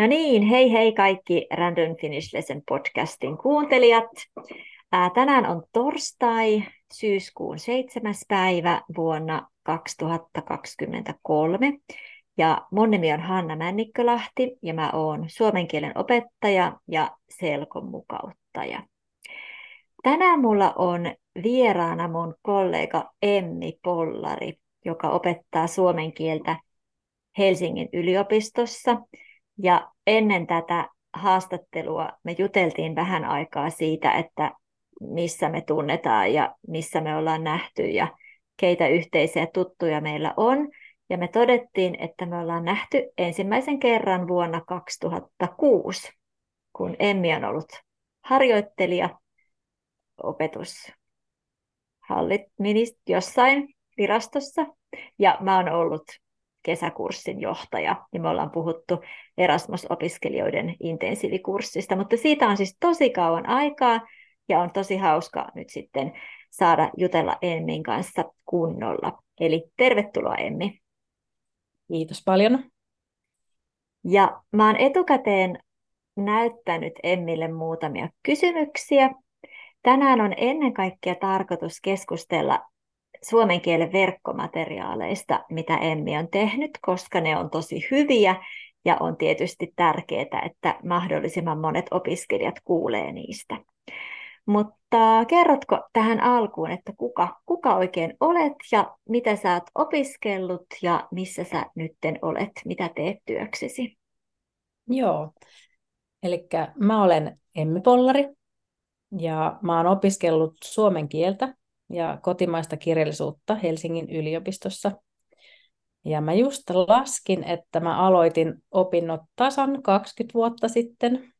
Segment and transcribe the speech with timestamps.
[0.00, 4.08] No niin, hei hei kaikki Random Finish Lesson podcastin kuuntelijat.
[4.92, 6.62] Ää, tänään on torstai,
[6.92, 8.14] syyskuun 7.
[8.28, 11.72] päivä vuonna 2023.
[12.38, 18.82] Ja mun nimi on Hanna Männikkölahti ja mä oon suomen kielen opettaja ja selkon mukauttaja.
[20.02, 24.52] Tänään mulla on vieraana mun kollega Emmi Pollari,
[24.84, 26.56] joka opettaa suomen kieltä
[27.38, 28.96] Helsingin yliopistossa–
[29.62, 34.52] ja ennen tätä haastattelua me juteltiin vähän aikaa siitä, että
[35.00, 38.16] missä me tunnetaan ja missä me ollaan nähty ja
[38.56, 40.68] keitä yhteisiä tuttuja meillä on.
[41.10, 46.12] Ja me todettiin, että me ollaan nähty ensimmäisen kerran vuonna 2006,
[46.72, 47.72] kun Emmi on ollut
[48.24, 49.18] harjoittelija
[50.22, 50.96] opetushallit
[53.08, 54.66] jossain virastossa.
[55.18, 56.04] Ja mä oon ollut
[56.62, 59.00] kesäkurssin johtaja, ja me ollaan puhuttu
[59.38, 64.00] Erasmus-opiskelijoiden intensiivikurssista, mutta siitä on siis tosi kauan aikaa,
[64.48, 66.12] ja on tosi hauska nyt sitten
[66.50, 69.22] saada jutella Emmin kanssa kunnolla.
[69.40, 70.80] Eli tervetuloa Emmi.
[71.88, 72.64] Kiitos paljon.
[74.04, 75.58] Ja mä oon etukäteen
[76.16, 79.10] näyttänyt Emmille muutamia kysymyksiä.
[79.82, 82.60] Tänään on ennen kaikkea tarkoitus keskustella
[83.22, 88.36] suomen kielen verkkomateriaaleista, mitä Emmi on tehnyt, koska ne on tosi hyviä
[88.84, 93.56] ja on tietysti tärkeää, että mahdollisimman monet opiskelijat kuulee niistä.
[94.46, 101.08] Mutta kerrotko tähän alkuun, että kuka, kuka oikein olet ja mitä sä oot opiskellut ja
[101.10, 103.98] missä sä nytten olet, mitä teet työksesi?
[104.88, 105.32] Joo,
[106.22, 106.46] eli
[106.78, 108.28] mä olen Emmi Pollari
[109.18, 111.54] ja mä oon opiskellut suomen kieltä
[111.90, 114.92] ja kotimaista kirjallisuutta Helsingin yliopistossa.
[116.04, 121.32] Ja mä just laskin, että mä aloitin opinnot tasan 20 vuotta sitten.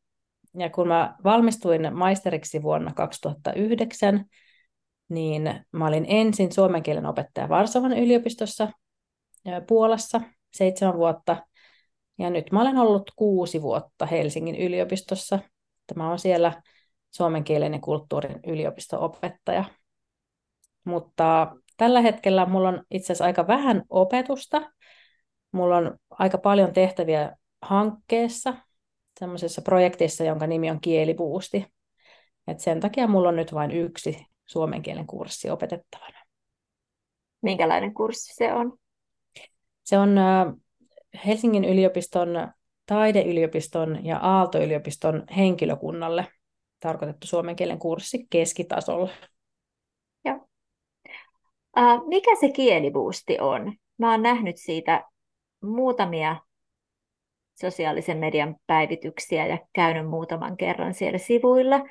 [0.57, 4.25] Ja kun mä valmistuin maisteriksi vuonna 2009,
[5.09, 8.71] niin mä olin ensin suomen kielen opettaja Varsovan yliopistossa
[9.67, 10.21] Puolassa
[10.53, 11.47] seitsemän vuotta.
[12.17, 15.39] Ja nyt mä olen ollut kuusi vuotta Helsingin yliopistossa.
[15.87, 16.61] Tämä on siellä
[17.11, 19.80] suomen kielen ja kulttuurin yliopisto-opettaja.
[20.83, 24.71] Mutta tällä hetkellä mulla on itse asiassa aika vähän opetusta.
[25.51, 28.53] Mulla on aika paljon tehtäviä hankkeessa,
[29.19, 31.65] semmoisessa projektissa, jonka nimi on Kielibuusti.
[32.47, 36.19] Et sen takia mulla on nyt vain yksi suomen kielen kurssi opetettavana.
[37.41, 38.77] Minkälainen kurssi se on?
[39.83, 40.15] Se on
[41.25, 42.51] Helsingin yliopiston,
[42.85, 46.27] taideyliopiston ja Aalto-yliopiston henkilökunnalle
[46.79, 49.09] tarkoitettu suomen kielen kurssi keskitasolla.
[51.77, 53.73] Uh, mikä se kielibuusti on?
[53.97, 55.03] Mä oon nähnyt siitä
[55.63, 56.35] muutamia
[57.61, 61.81] sosiaalisen median päivityksiä ja käynyt muutaman kerran siellä sivuilla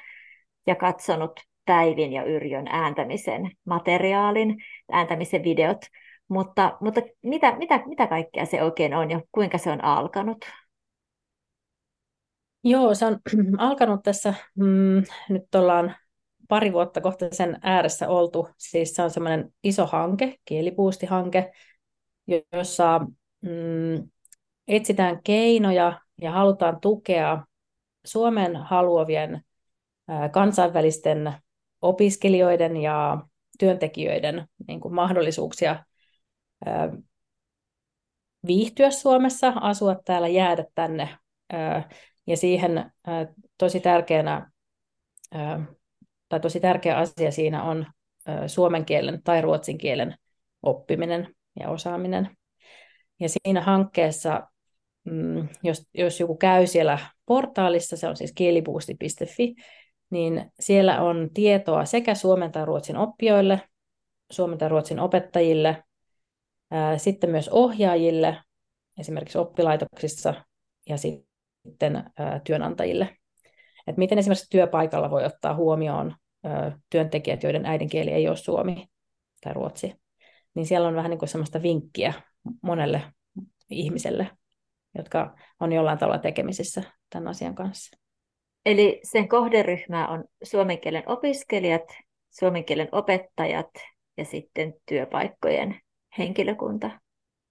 [0.67, 4.57] ja katsonut Päivin ja Yrjön ääntämisen materiaalin,
[4.93, 5.79] ääntämisen videot,
[6.29, 10.45] mutta, mutta mitä, mitä, mitä kaikkea se oikein on ja kuinka se on alkanut?
[12.65, 13.19] Joo, se on
[13.59, 15.97] alkanut tässä, mm, nyt ollaan
[16.51, 18.49] pari vuotta kohta sen ääressä oltu.
[18.59, 21.53] Siis se on semmoinen iso hanke, kielipuusti-hanke,
[22.53, 23.01] jossa
[23.41, 24.11] mm,
[24.69, 27.45] etsitään keinoja ja halutaan tukea
[28.05, 29.45] Suomen haluavien
[30.33, 31.33] kansainvälisten
[31.83, 33.23] opiskelijoiden ja
[33.59, 35.85] työntekijöiden niin kuin mahdollisuuksia
[38.47, 41.09] viihtyä Suomessa, asua täällä, jäädä tänne.
[42.27, 42.93] Ja siihen
[43.59, 44.51] tosi tärkeänä
[46.31, 47.87] tai tosi tärkeä asia siinä on
[48.47, 50.15] suomen kielen tai ruotsin kielen
[50.63, 52.37] oppiminen ja osaaminen.
[53.21, 54.49] Ja siinä hankkeessa,
[55.05, 59.55] mm, jos, jos joku käy siellä portaalissa, se on siis kielibuusti.fi,
[60.11, 63.61] niin siellä on tietoa sekä suomen tai ruotsin oppijoille,
[64.33, 65.85] suomen tai ruotsin opettajille,
[66.97, 68.37] sitten myös ohjaajille,
[68.99, 70.35] esimerkiksi oppilaitoksissa
[70.89, 72.11] ja sitten
[72.45, 73.21] työnantajille
[73.87, 76.15] että miten esimerkiksi työpaikalla voi ottaa huomioon
[76.91, 78.89] työntekijät, joiden äidinkieli ei ole suomi
[79.41, 79.95] tai ruotsi.
[80.55, 82.13] Niin siellä on vähän niin kuin semmoista vinkkiä
[82.63, 83.03] monelle
[83.71, 84.31] ihmiselle,
[84.99, 87.97] jotka on jollain tavalla tekemisissä tämän asian kanssa.
[88.67, 91.93] Eli sen kohderyhmä on suomen kielen opiskelijat,
[92.31, 93.71] suomen kielen opettajat
[94.17, 95.81] ja sitten työpaikkojen
[96.19, 96.91] henkilökunta.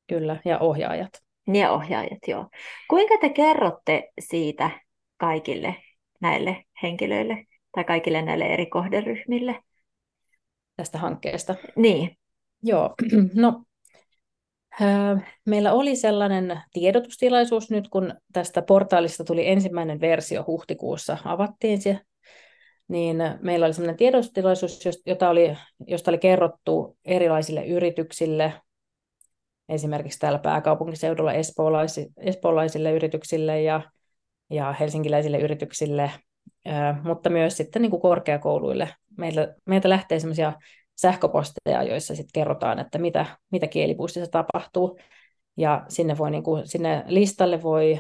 [0.08, 1.10] Kyllä, ja ohjaajat.
[1.54, 2.50] Ja ohjaajat, joo.
[2.90, 4.70] Kuinka te kerrotte siitä
[5.18, 5.76] kaikille
[6.22, 7.46] näille henkilöille
[7.80, 9.64] tai kaikille näille eri kohderyhmille.
[10.76, 11.56] Tästä hankkeesta?
[11.76, 12.18] Niin.
[12.64, 12.96] Joo,
[13.36, 13.64] no
[15.46, 22.00] Meillä oli sellainen tiedotustilaisuus nyt, kun tästä portaalista tuli ensimmäinen versio huhtikuussa, avattiin se,
[22.88, 28.54] niin meillä oli sellainen tiedotustilaisuus, jota oli, josta oli kerrottu erilaisille yrityksille,
[29.70, 33.82] esimerkiksi täällä pääkaupunkiseudulla espoolaisille, espoolaisille yrityksille ja,
[34.50, 36.12] ja helsinkiläisille yrityksille,
[37.04, 38.90] mutta myös sitten niin kuin korkeakouluille.
[39.18, 40.54] Meiltä, meiltä lähtee sellaisia
[41.02, 45.00] sähköposteja, joissa sitten kerrotaan, että mitä, mitä kielipuistissa tapahtuu.
[45.58, 48.00] Ja sinne, voi, niin kuin, sinne listalle voi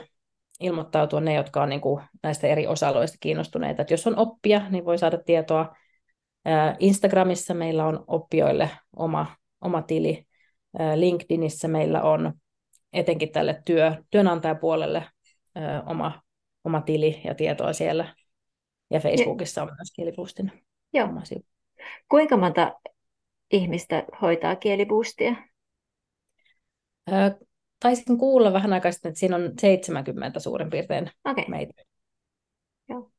[0.59, 3.81] ilmoittautua ne, jotka on niin kuin, näistä eri osa-alueista kiinnostuneita.
[3.81, 5.75] Et jos on oppia, niin voi saada tietoa.
[6.79, 9.25] Instagramissa meillä on oppijoille oma,
[9.61, 10.25] oma tili.
[10.95, 12.33] LinkedInissä meillä on
[12.93, 15.05] etenkin tälle työ, työnantajapuolelle
[15.85, 16.21] oma,
[16.63, 18.15] oma tili ja tietoa siellä.
[18.89, 20.51] Ja Facebookissa on myös kielipuustin
[20.93, 21.07] Joo.
[21.07, 21.43] oma sivu.
[22.09, 22.73] Kuinka monta
[23.51, 25.35] ihmistä hoitaa kieliboostia?
[27.79, 31.45] taisin kuulla vähän aikaa sitten, että siinä on 70 suurin piirtein okay.
[31.47, 31.73] meitä.
[32.89, 33.11] Joo.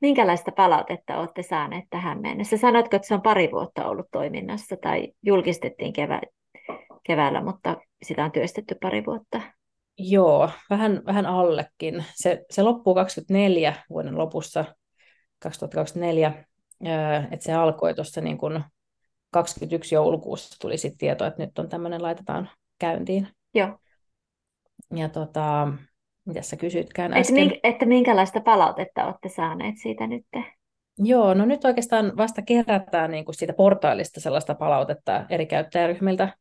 [0.00, 2.56] Minkälaista palautetta olette saaneet tähän mennessä?
[2.56, 6.20] Sanotko, että se on pari vuotta ollut toiminnassa tai julkistettiin kevä-
[7.02, 9.40] keväällä, mutta sitä on työstetty pari vuotta?
[9.98, 12.04] Joo, vähän, vähän allekin.
[12.14, 14.64] Se, se loppuu 24 vuoden lopussa,
[15.46, 16.44] 2024,
[17.30, 18.64] että se alkoi tuossa niin kuin
[19.30, 23.28] 21 joulukuussa tuli sitten tieto, että nyt on tämmöinen, laitetaan käyntiin.
[23.54, 23.78] Joo.
[24.94, 25.68] Ja tota,
[26.24, 27.38] mitä sä kysytkään äsken?
[27.38, 30.26] Että, mink, että minkälaista palautetta olette saaneet siitä nyt?
[30.98, 36.36] Joo, no nyt oikeastaan vasta kerätään niin kuin siitä portaalista sellaista palautetta eri käyttäjäryhmiltä,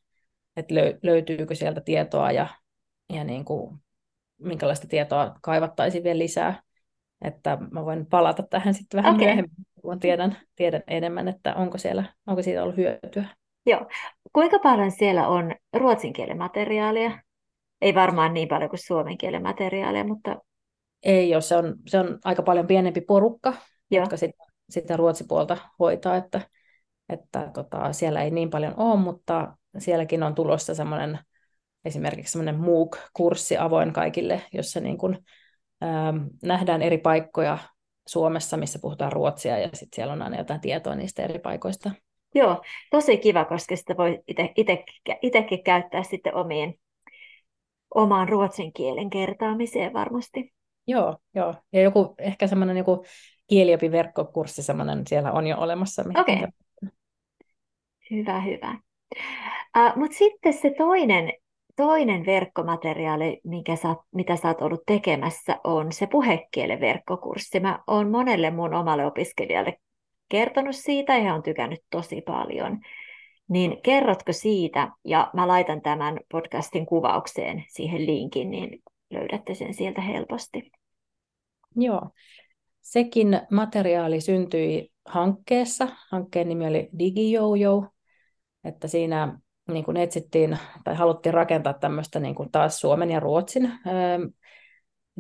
[0.57, 0.73] että
[1.03, 2.47] löytyykö sieltä tietoa ja,
[3.13, 3.77] ja niin kuin,
[4.37, 6.61] minkälaista tietoa kaivattaisiin vielä lisää.
[7.21, 9.25] Että mä voin palata tähän sitten vähän okay.
[9.25, 9.51] myöhemmin,
[9.81, 13.25] kun tiedän, tiedän enemmän, että onko, siellä, onko siitä ollut hyötyä.
[13.65, 13.87] Joo.
[14.33, 17.19] Kuinka paljon siellä on ruotsin kielen materiaalia?
[17.81, 20.35] Ei varmaan niin paljon kuin suomen kielen materiaalia, mutta...
[21.03, 23.53] Ei ole, se on, se on aika paljon pienempi porukka,
[23.91, 24.03] Joo.
[24.03, 26.41] jotka sitä, sitä ruotsipuolta hoitaa, että,
[27.09, 31.19] että tota, siellä ei niin paljon ole, mutta sielläkin on tulossa semmoinen
[31.85, 35.17] esimerkiksi semmoinen MOOC-kurssi avoin kaikille, jossa niin kuin,
[35.85, 37.57] ähm, nähdään eri paikkoja
[38.07, 41.91] Suomessa, missä puhutaan ruotsia, ja sitten siellä on aina jotain tietoa niistä eri paikoista.
[42.35, 42.61] Joo,
[42.91, 44.19] tosi kiva, koska sitä voi
[45.21, 46.79] itsekin käyttää sitten omiin,
[47.95, 50.53] omaan ruotsin kielen kertaamiseen varmasti.
[50.87, 51.53] Joo, joo.
[51.73, 53.05] Ja joku ehkä semmoinen joku
[53.47, 56.03] kieliopiverkkokurssi semmoinen siellä on jo olemassa.
[56.19, 56.35] Okei.
[56.35, 56.47] Okay.
[58.11, 58.79] Hyvä, hyvä.
[59.77, 61.33] Uh, Mutta sitten se toinen,
[61.75, 67.59] toinen verkkomateriaali, minkä sä, mitä sä oot ollut tekemässä, on se puhekielen verkkokurssi.
[67.59, 69.79] Mä oon monelle mun omalle opiskelijalle
[70.29, 72.79] kertonut siitä ja on tykännyt tosi paljon.
[73.47, 80.01] Niin kerrotko siitä, ja mä laitan tämän podcastin kuvaukseen siihen linkin, niin löydätte sen sieltä
[80.01, 80.71] helposti.
[81.75, 82.09] Joo.
[82.81, 85.87] Sekin materiaali syntyi hankkeessa.
[86.11, 87.87] Hankkeen nimi oli DigiJojo,
[88.63, 93.71] että siinä niin kuin etsittiin tai haluttiin rakentaa tämmöistä niin kuin taas suomen ja ruotsin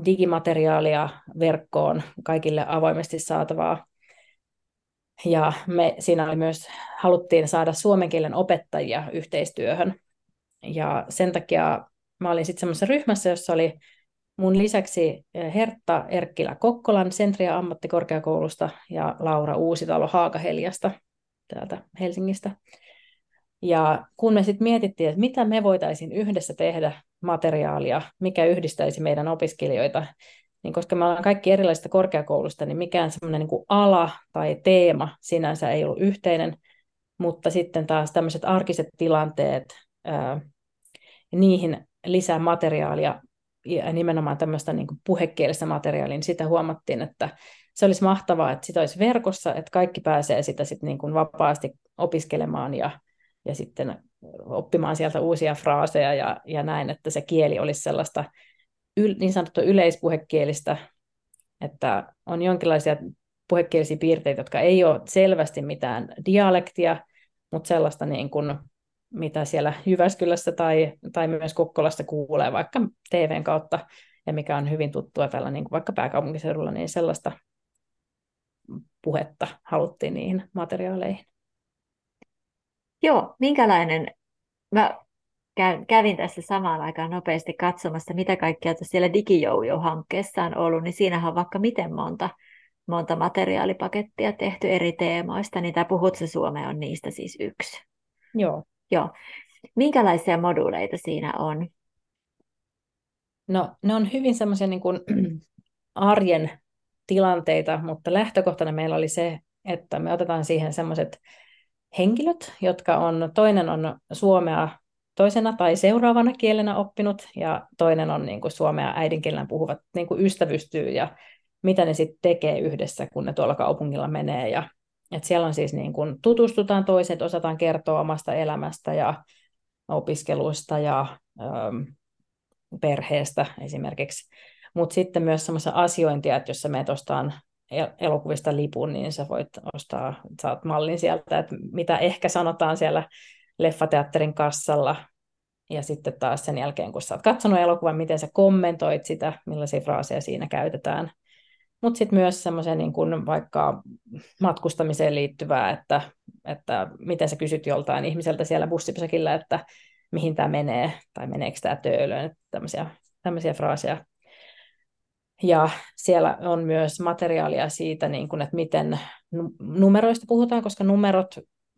[0.05, 1.09] digimateriaalia
[1.39, 3.85] verkkoon kaikille avoimesti saatavaa
[5.25, 9.95] ja me siinä oli myös, haluttiin saada suomen kielen opettajia yhteistyöhön.
[10.63, 11.85] Ja sen takia
[12.19, 13.73] mä olin sitten semmoisessa ryhmässä, jossa oli
[14.37, 20.91] mun lisäksi eh, Hertta Erkkilä Kokkolan Sentria ammattikorkeakoulusta ja Laura Uusitalo Haakaheliasta
[21.47, 22.51] täältä Helsingistä.
[23.65, 26.91] Ja kun me sitten mietittiin, että mitä me voitaisiin yhdessä tehdä
[27.21, 30.05] materiaalia, mikä yhdistäisi meidän opiskelijoita,
[30.63, 35.71] niin koska me ollaan kaikki erilaisista korkeakoulusta, niin mikään semmoinen niin ala tai teema sinänsä
[35.71, 36.57] ei ollut yhteinen,
[37.17, 39.65] mutta sitten taas tämmöiset arkiset tilanteet,
[40.03, 40.41] ää,
[41.31, 43.21] niihin lisää materiaalia
[43.65, 47.29] ja nimenomaan tämmöistä niin puhekielistä materiaalia, niin sitä huomattiin, että
[47.73, 51.71] se olisi mahtavaa, että sitä olisi verkossa, että kaikki pääsee sitä sitten niin kuin vapaasti
[51.97, 52.91] opiskelemaan ja,
[53.45, 54.03] ja sitten
[54.45, 58.23] oppimaan sieltä uusia fraaseja ja, ja näin, että se kieli olisi sellaista
[58.97, 60.77] yl, niin sanottua yleispuhekielistä,
[61.61, 62.97] että on jonkinlaisia
[63.49, 66.97] puhekielisiä piirteitä, jotka ei ole selvästi mitään dialektia,
[67.51, 68.55] mutta sellaista niin kuin,
[69.13, 73.79] mitä siellä Jyväskylässä tai, tai myös Kokkolassa kuulee vaikka TVn kautta,
[74.27, 77.31] ja mikä on hyvin tuttua tällä niin vaikka pääkaupunkiseudulla, niin sellaista
[79.01, 81.25] puhetta haluttiin niihin materiaaleihin.
[83.05, 84.07] Joo, minkälainen,
[84.71, 84.99] mä
[85.87, 91.35] kävin tässä samaan aikaan nopeasti katsomassa, mitä kaikkea siellä DigiJojo-hankkeessa on ollut, niin siinähän on
[91.35, 92.29] vaikka miten monta,
[92.87, 97.81] monta materiaalipakettia tehty eri teemoista, niin tämä Puhut se Suome on niistä siis yksi.
[98.35, 98.63] Joo.
[98.91, 99.09] Joo.
[99.75, 101.67] Minkälaisia moduuleita siinä on?
[103.47, 104.99] No, ne on hyvin semmoisia niin kuin
[105.95, 106.51] arjen
[107.07, 111.19] tilanteita, mutta lähtökohtana meillä oli se, että me otetaan siihen semmoiset
[111.97, 114.69] henkilöt, jotka on, toinen on suomea
[115.15, 120.25] toisena tai seuraavana kielenä oppinut, ja toinen on niin kuin suomea äidinkielenä puhuvat niin kuin
[120.25, 121.17] ystävystyy, ja
[121.61, 124.49] mitä ne sitten tekee yhdessä, kun ne tuolla kaupungilla menee.
[124.49, 124.69] Ja,
[125.11, 129.23] et siellä on siis niin kuin, tutustutaan toiset, osataan kertoa omasta elämästä ja
[129.87, 131.81] opiskeluista ja ähm,
[132.81, 134.29] perheestä esimerkiksi.
[134.73, 137.33] Mutta sitten myös semmoista asiointia, että jos sä meet ostaan
[137.99, 143.07] elokuvista lipun, niin sä voit ostaa, saat mallin sieltä, että mitä ehkä sanotaan siellä
[143.59, 144.95] leffateatterin kassalla,
[145.69, 149.81] ja sitten taas sen jälkeen, kun sä oot katsonut elokuvan, miten sä kommentoit sitä, millaisia
[149.81, 151.11] fraaseja siinä käytetään.
[151.81, 153.81] Mutta sitten myös semmoisen niin kun vaikka
[154.41, 156.01] matkustamiseen liittyvää, että,
[156.45, 159.65] että miten sä kysyt joltain ihmiseltä siellä bussipysäkillä, että
[160.11, 162.85] mihin tämä menee, tai meneekö tämä töölöön, tämmöisiä,
[163.21, 164.05] tämmöisiä fraaseja.
[165.43, 168.99] Ja siellä on myös materiaalia siitä, niin kun, että miten
[169.59, 171.35] numeroista puhutaan, koska numerot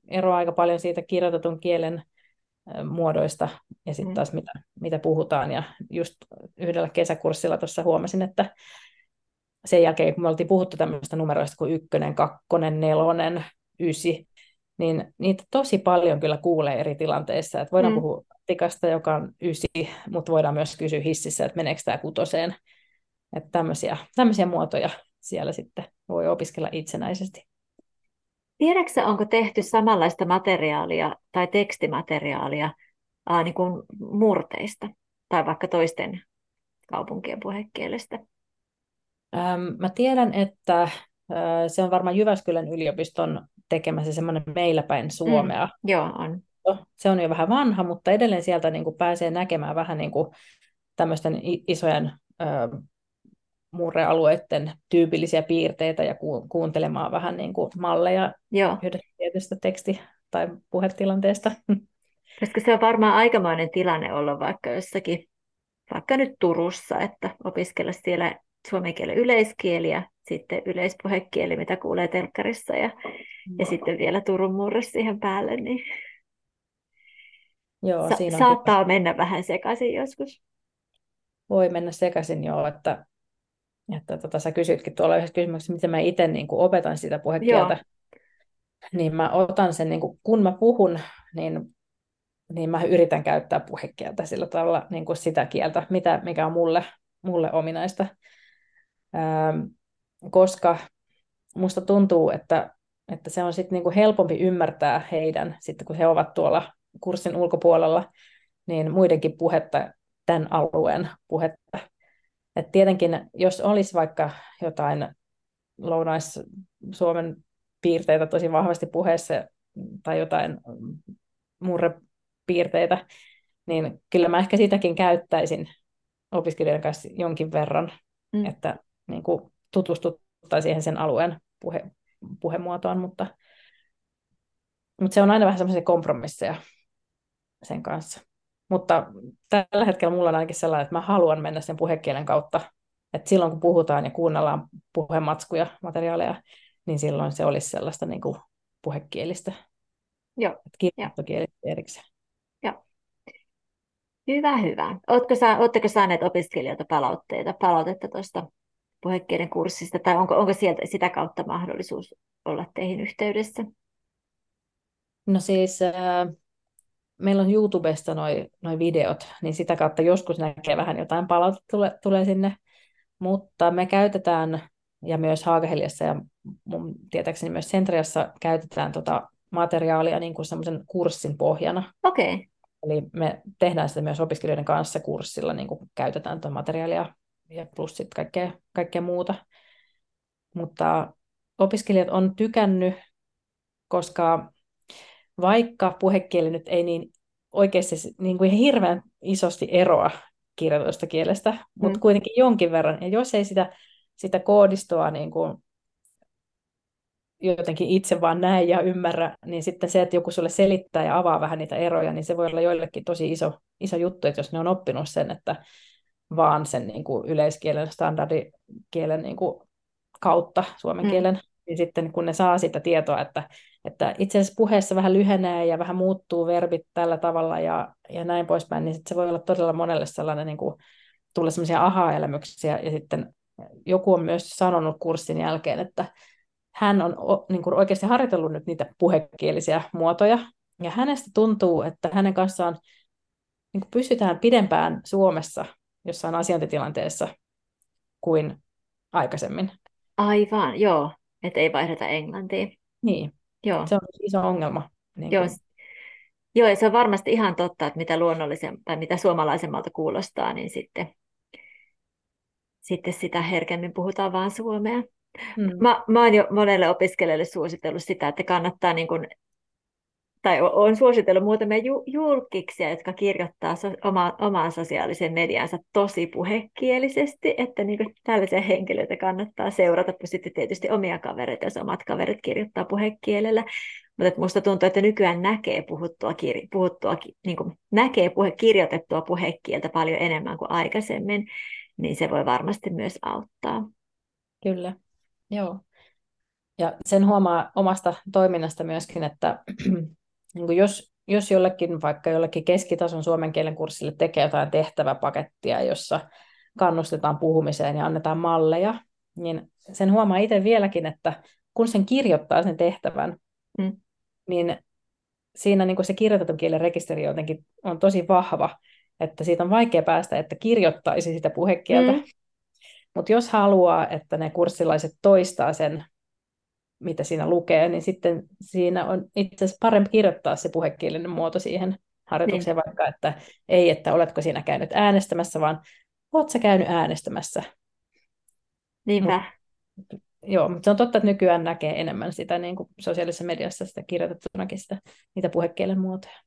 [0.08, 2.04] eroavat aika paljon siitä kirjoitetun kielen
[2.90, 3.50] muodoista
[3.86, 4.16] ja sitten mm.
[4.16, 5.52] taas mitä, mitä puhutaan.
[5.52, 6.16] Ja just
[6.58, 8.56] yhdellä kesäkurssilla tuossa huomasin, että
[9.66, 13.46] sen jälkeen, kun me oltiin puhuttu tämmöistä numeroista kuin ykkönen, kakkonen, nelonen,
[13.80, 14.28] ysi,
[14.78, 17.62] niin niitä tosi paljon kyllä kuulee eri tilanteissa.
[17.62, 18.02] Että voidaan mm.
[18.02, 22.56] puhua tikasta, joka on ysi, mutta voidaan myös kysyä hississä, että meneekö tämä kutoseen.
[23.36, 27.48] Että tämmöisiä, tämmöisiä muotoja siellä sitten voi opiskella itsenäisesti.
[28.58, 32.74] Tiedätkö onko tehty samanlaista materiaalia tai tekstimateriaalia
[33.30, 34.90] ää, niin kuin murteista
[35.30, 36.22] tai vaikka toisten
[36.88, 38.20] kaupunkien puhekielestä?
[39.36, 40.92] Ähm, mä tiedän, että äh,
[41.68, 45.66] se on varmaan Jyväskylän yliopiston tekemä se semmoinen meillä päin Suomea.
[45.66, 46.42] Mm, joo, on.
[46.96, 50.28] Se on jo vähän vanha, mutta edelleen sieltä niin kuin pääsee näkemään vähän niin kuin
[50.96, 52.46] tämmöisten isojen ö,
[53.72, 58.78] murrealueiden tyypillisiä piirteitä ja ku, kuuntelemaan vähän niin kuin malleja Joo.
[58.84, 60.00] yhdestä tietystä teksti-
[60.32, 61.52] tai puhetilanteesta.
[62.40, 65.24] Koska se on varmaan aikamoinen tilanne olla vaikka jossakin,
[65.94, 68.36] vaikka nyt Turussa, että opiskella siellä
[68.70, 72.90] suomen kielen yleiskieli ja sitten yleispuhekieli, mitä kuulee telkkarissa ja,
[73.60, 75.80] ja sitten vielä Turun murre siihen päälle, niin
[77.84, 78.88] Joo, Sa- siinä on saattaa kyllä.
[78.88, 80.42] mennä vähän sekaisin joskus.
[81.50, 83.06] Voi mennä sekaisin joo, että,
[83.96, 87.74] että tota, sä kysytkin tuolla yhdessä kysymyksessä, miten mä itse niin kuin opetan sitä puhekieltä.
[87.74, 87.84] Joo.
[88.94, 91.00] Niin mä otan sen, niin kuin, kun mä puhun,
[91.36, 91.76] niin,
[92.54, 96.84] niin mä yritän käyttää puhekieltä sillä tavalla niin kuin sitä kieltä, mitä, mikä on mulle,
[97.22, 98.06] mulle ominaista.
[99.16, 99.60] Ähm,
[100.32, 100.78] koska
[101.56, 102.76] musta tuntuu, että,
[103.12, 108.12] että se on sitten niinku helpompi ymmärtää heidän, sitten kun he ovat tuolla kurssin ulkopuolella,
[108.66, 109.92] niin muidenkin puhetta,
[110.26, 111.80] tämän alueen puhetta.
[112.58, 114.30] Et tietenkin, jos olisi vaikka
[114.62, 115.08] jotain
[115.78, 117.36] lounais-Suomen
[117.82, 119.34] piirteitä tosi vahvasti puheessa
[120.04, 120.58] tai jotain
[121.60, 123.06] murrepiirteitä,
[123.66, 125.70] niin kyllä mä ehkä sitäkin käyttäisin
[126.32, 127.92] opiskelijoiden kanssa jonkin verran,
[128.34, 128.46] mm.
[128.46, 131.92] että niin kuin tutustuttaa siihen sen alueen puhe,
[132.40, 133.28] puhemuotoon, mutta,
[135.02, 136.56] mutta se on aina vähän semmoisia kompromisseja
[137.64, 138.22] sen kanssa.
[138.70, 139.06] Mutta
[139.50, 142.62] tällä hetkellä mulla on ainakin sellainen, että mä haluan mennä sen puhekielen kautta.
[143.14, 146.42] Että silloin kun puhutaan ja kuunnellaan puhematskuja, materiaaleja,
[146.86, 148.36] niin silloin se olisi sellaista niin kuin
[148.82, 149.52] puhekielistä.
[150.38, 150.56] Joo.
[150.80, 152.06] Kirjoittokielistä erikseen.
[152.64, 152.86] Joo.
[154.28, 155.00] Hyvä, hyvä.
[155.08, 158.48] Oletko sa, oletteko saaneet opiskelijoilta palautteita, palautetta tuosta
[159.02, 163.66] puhekielen kurssista, tai onko, onko sieltä sitä kautta mahdollisuus olla teihin yhteydessä?
[165.26, 165.94] No siis äh,
[167.18, 171.92] meillä on YouTubesta noin noi videot, niin sitä kautta joskus näkee vähän jotain palautetta tulee,
[172.04, 172.56] tulee sinne,
[173.20, 174.62] mutta me käytetään,
[175.02, 176.22] ja myös Haagaheliassa ja
[176.64, 181.94] mun tietääkseni myös Centriassa käytetään tota materiaalia niin kuin semmoisen kurssin pohjana.
[182.04, 182.34] Okei.
[182.34, 182.46] Okay.
[182.84, 187.14] Eli me tehdään sitä myös opiskelijoiden kanssa kurssilla, niin kuin käytetään tuota materiaalia
[187.50, 189.36] ja plus sitten kaikkea, kaikkea muuta.
[190.56, 191.14] Mutta
[191.58, 192.94] opiskelijat on tykännyt,
[193.88, 194.54] koska
[195.42, 197.12] vaikka puhekieli nyt ei niin
[197.52, 200.12] oikeasti niin kuin hirveän isosti eroa
[200.56, 201.58] kirjoitusta kielestä, mm.
[201.76, 202.98] mutta kuitenkin jonkin verran.
[203.02, 203.74] Ja jos ei sitä,
[204.16, 205.58] sitä koodistoa niin kuin
[207.42, 211.42] jotenkin itse vaan näe ja ymmärrä, niin sitten se, että joku sulle selittää ja avaa
[211.42, 214.60] vähän niitä eroja, niin se voi olla joillekin tosi iso, iso juttu, että jos ne
[214.60, 215.56] on oppinut sen, että
[216.36, 219.62] vaan sen niin kuin yleiskielen, standardikielen niin kuin
[220.20, 221.12] kautta, suomen mm.
[221.12, 223.50] kielen, niin sitten kun ne saa sitä tietoa, että,
[223.86, 228.46] että itse asiassa puheessa vähän lyhenee ja vähän muuttuu verbit tällä tavalla ja, ja näin
[228.48, 230.76] poispäin, niin sit se voi olla todella monelle sellainen niin kuin,
[231.34, 232.80] tulla sellaisia aha-elämyksiä.
[232.80, 233.34] Ja sitten
[233.86, 236.06] joku on myös sanonut kurssin jälkeen, että
[236.76, 237.16] hän on
[237.50, 240.40] niin kuin oikeasti harjoitellut nyt niitä puhekielisiä muotoja.
[240.84, 242.78] Ja hänestä tuntuu, että hänen kanssaan
[243.74, 245.66] niin kuin pysytään pidempään Suomessa
[246.06, 247.28] jossain asiointitilanteessa
[248.22, 248.64] kuin
[249.12, 249.72] aikaisemmin.
[250.18, 251.12] Aivan, joo,
[251.44, 252.78] että ei vaihdeta englantiin.
[253.02, 253.32] Niin,
[253.64, 253.88] joo.
[253.88, 254.90] se on iso ongelma.
[255.16, 255.58] Niin joo, kuin.
[256.56, 260.70] joo, ja se on varmasti ihan totta, että mitä luonnollisen tai mitä suomalaisemmalta kuulostaa, niin
[260.70, 261.14] sitten,
[262.82, 265.04] sitten sitä herkemmin puhutaan vaan suomea.
[265.56, 265.72] Hmm.
[265.82, 269.28] Mä, mä oon jo monelle opiskelijalle suositellut sitä, että kannattaa niin kuin
[270.48, 277.56] tai on suositellut muutamia ju- julkiksia, jotka kirjoittaa so- oma, omaan sosiaalisen mediansa tosi puhekielisesti,
[277.58, 282.86] että niin kuin tällaisia henkilöitä kannattaa seurata, sitten tietysti omia kavereita, jos omat kaverit kirjoittaa
[282.86, 283.64] puhekielellä.
[284.18, 289.90] Mutta että tuntuu, että nykyään näkee puhuttua, kir- puhuttua niin kuin näkee puhe, kirjoitettua puhekieltä
[289.90, 291.48] paljon enemmän kuin aikaisemmin,
[291.98, 293.90] niin se voi varmasti myös auttaa.
[294.64, 294.94] Kyllä,
[295.50, 295.80] joo.
[296.80, 299.64] Ja sen huomaa omasta toiminnasta myöskin, että
[300.58, 306.20] niin kuin jos, jos jollekin, vaikka jollekin keskitason suomen kielen kurssille tekee jotain tehtäväpakettia, jossa
[306.78, 308.94] kannustetaan puhumiseen ja annetaan malleja,
[309.38, 313.38] niin sen huomaa itse vieläkin, että kun sen kirjoittaa sen tehtävän,
[313.78, 313.98] mm.
[314.50, 314.78] niin
[315.56, 318.78] siinä niin kuin se kirjoitetun kielen rekisteri jotenkin on tosi vahva,
[319.20, 322.12] että siitä on vaikea päästä, että kirjoittaisi sitä puhekieltä.
[322.12, 322.24] Mm.
[323.16, 326.06] Mutta jos haluaa, että ne kurssilaiset toistaa sen
[327.00, 331.96] mitä siinä lukee, niin sitten siinä on itse asiassa parempi kirjoittaa se puhekielinen muoto siihen
[332.26, 332.86] harjoitukseen, niin.
[332.86, 333.34] vaikka että
[333.70, 335.82] ei, että oletko siinä käynyt äänestämässä, vaan
[336.32, 337.64] oletko sä käynyt äänestämässä.
[339.06, 339.44] Niinpä.
[339.96, 343.86] Mut, joo, mutta se on totta, että nykyään näkee enemmän sitä niin kuin sosiaalisessa mediassa
[343.86, 344.98] sitä kirjoitettunakin sitä,
[345.36, 346.42] niitä puhekielen muotoja.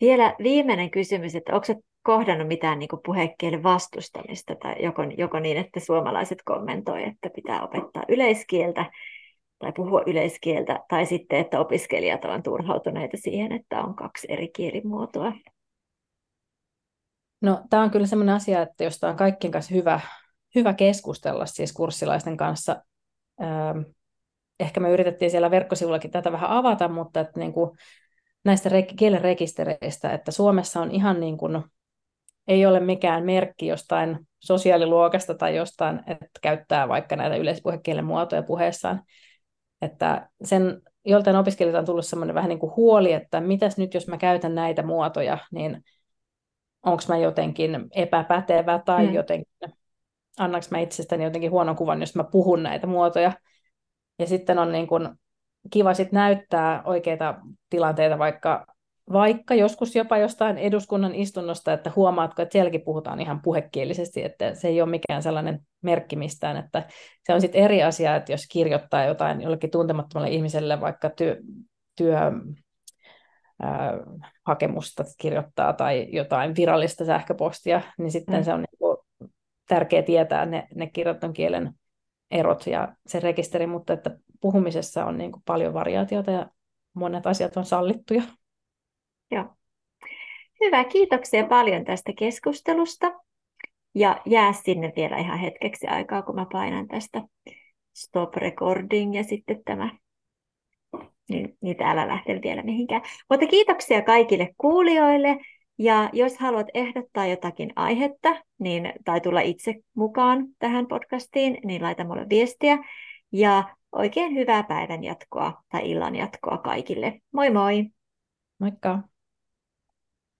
[0.00, 1.66] Vielä viimeinen kysymys, että onko
[2.02, 7.62] kohdannut mitään niin kuin puhekielen vastustamista, tai joko, joko niin, että suomalaiset kommentoivat, että pitää
[7.62, 8.90] opettaa yleiskieltä,
[9.60, 15.32] tai puhua yleiskieltä, tai sitten, että opiskelijat ovat turhautuneita siihen, että on kaksi eri kielimuotoa.
[17.40, 20.00] No, tämä on kyllä sellainen asia, että josta on kaikkien kanssa hyvä,
[20.54, 22.82] hyvä keskustella siis kurssilaisten kanssa.
[24.60, 27.70] Ehkä me yritettiin siellä verkkosivullakin tätä vähän avata, mutta että niin kuin
[28.44, 31.62] näistä kielen rekistereistä, että Suomessa on ihan niin kuin,
[32.48, 39.02] ei ole mikään merkki jostain sosiaaliluokasta tai jostain, että käyttää vaikka näitä yleispuhekielen muotoja puheessaan.
[39.82, 44.06] Että sen joltain opiskelijalta on tullut semmoinen vähän niin kuin huoli, että mitäs nyt jos
[44.06, 45.84] mä käytän näitä muotoja, niin
[46.86, 49.14] onko mä jotenkin epäpätevä tai mm.
[49.14, 49.52] jotenkin,
[50.38, 53.32] annaks mä itsestäni jotenkin huonon kuvan, jos mä puhun näitä muotoja.
[54.18, 55.08] Ja sitten on niin kuin
[55.72, 57.34] kiva sit näyttää oikeita
[57.70, 58.66] tilanteita, vaikka
[59.12, 64.68] vaikka joskus jopa jostain eduskunnan istunnosta, että huomaatko, että sielläkin puhutaan ihan puhekielisesti, että se
[64.68, 66.88] ei ole mikään sellainen merkki mistään, että
[67.24, 71.36] se on sitten eri asia, että jos kirjoittaa jotain jollekin tuntemattomalle ihmiselle vaikka työ,
[71.96, 72.18] työ
[73.62, 73.92] ää,
[74.46, 78.44] hakemusta kirjoittaa tai jotain virallista sähköpostia, niin sitten mm.
[78.44, 78.96] se on niin
[79.68, 81.72] tärkeää tietää ne, ne kirjoitetun kielen
[82.30, 86.46] erot ja se rekisteri, mutta että puhumisessa on niin paljon variaatiota ja
[86.94, 88.22] monet asiat on sallittuja.
[89.30, 89.44] Joo.
[90.64, 93.12] Hyvä, kiitoksia paljon tästä keskustelusta.
[93.94, 97.22] Ja jää sinne vielä ihan hetkeksi aikaa, kun mä painan tästä
[97.94, 99.90] stop recording ja sitten tämä,
[101.28, 103.02] niin, niin täällä lähde vielä mihinkään.
[103.30, 105.38] Mutta kiitoksia kaikille kuulijoille.
[105.78, 112.04] Ja jos haluat ehdottaa jotakin aihetta niin, tai tulla itse mukaan tähän podcastiin, niin laita
[112.04, 112.78] mulle viestiä.
[113.32, 117.20] Ja oikein hyvää päivän jatkoa tai illan jatkoa kaikille.
[117.32, 117.86] Moi moi!
[118.58, 118.98] Moikka!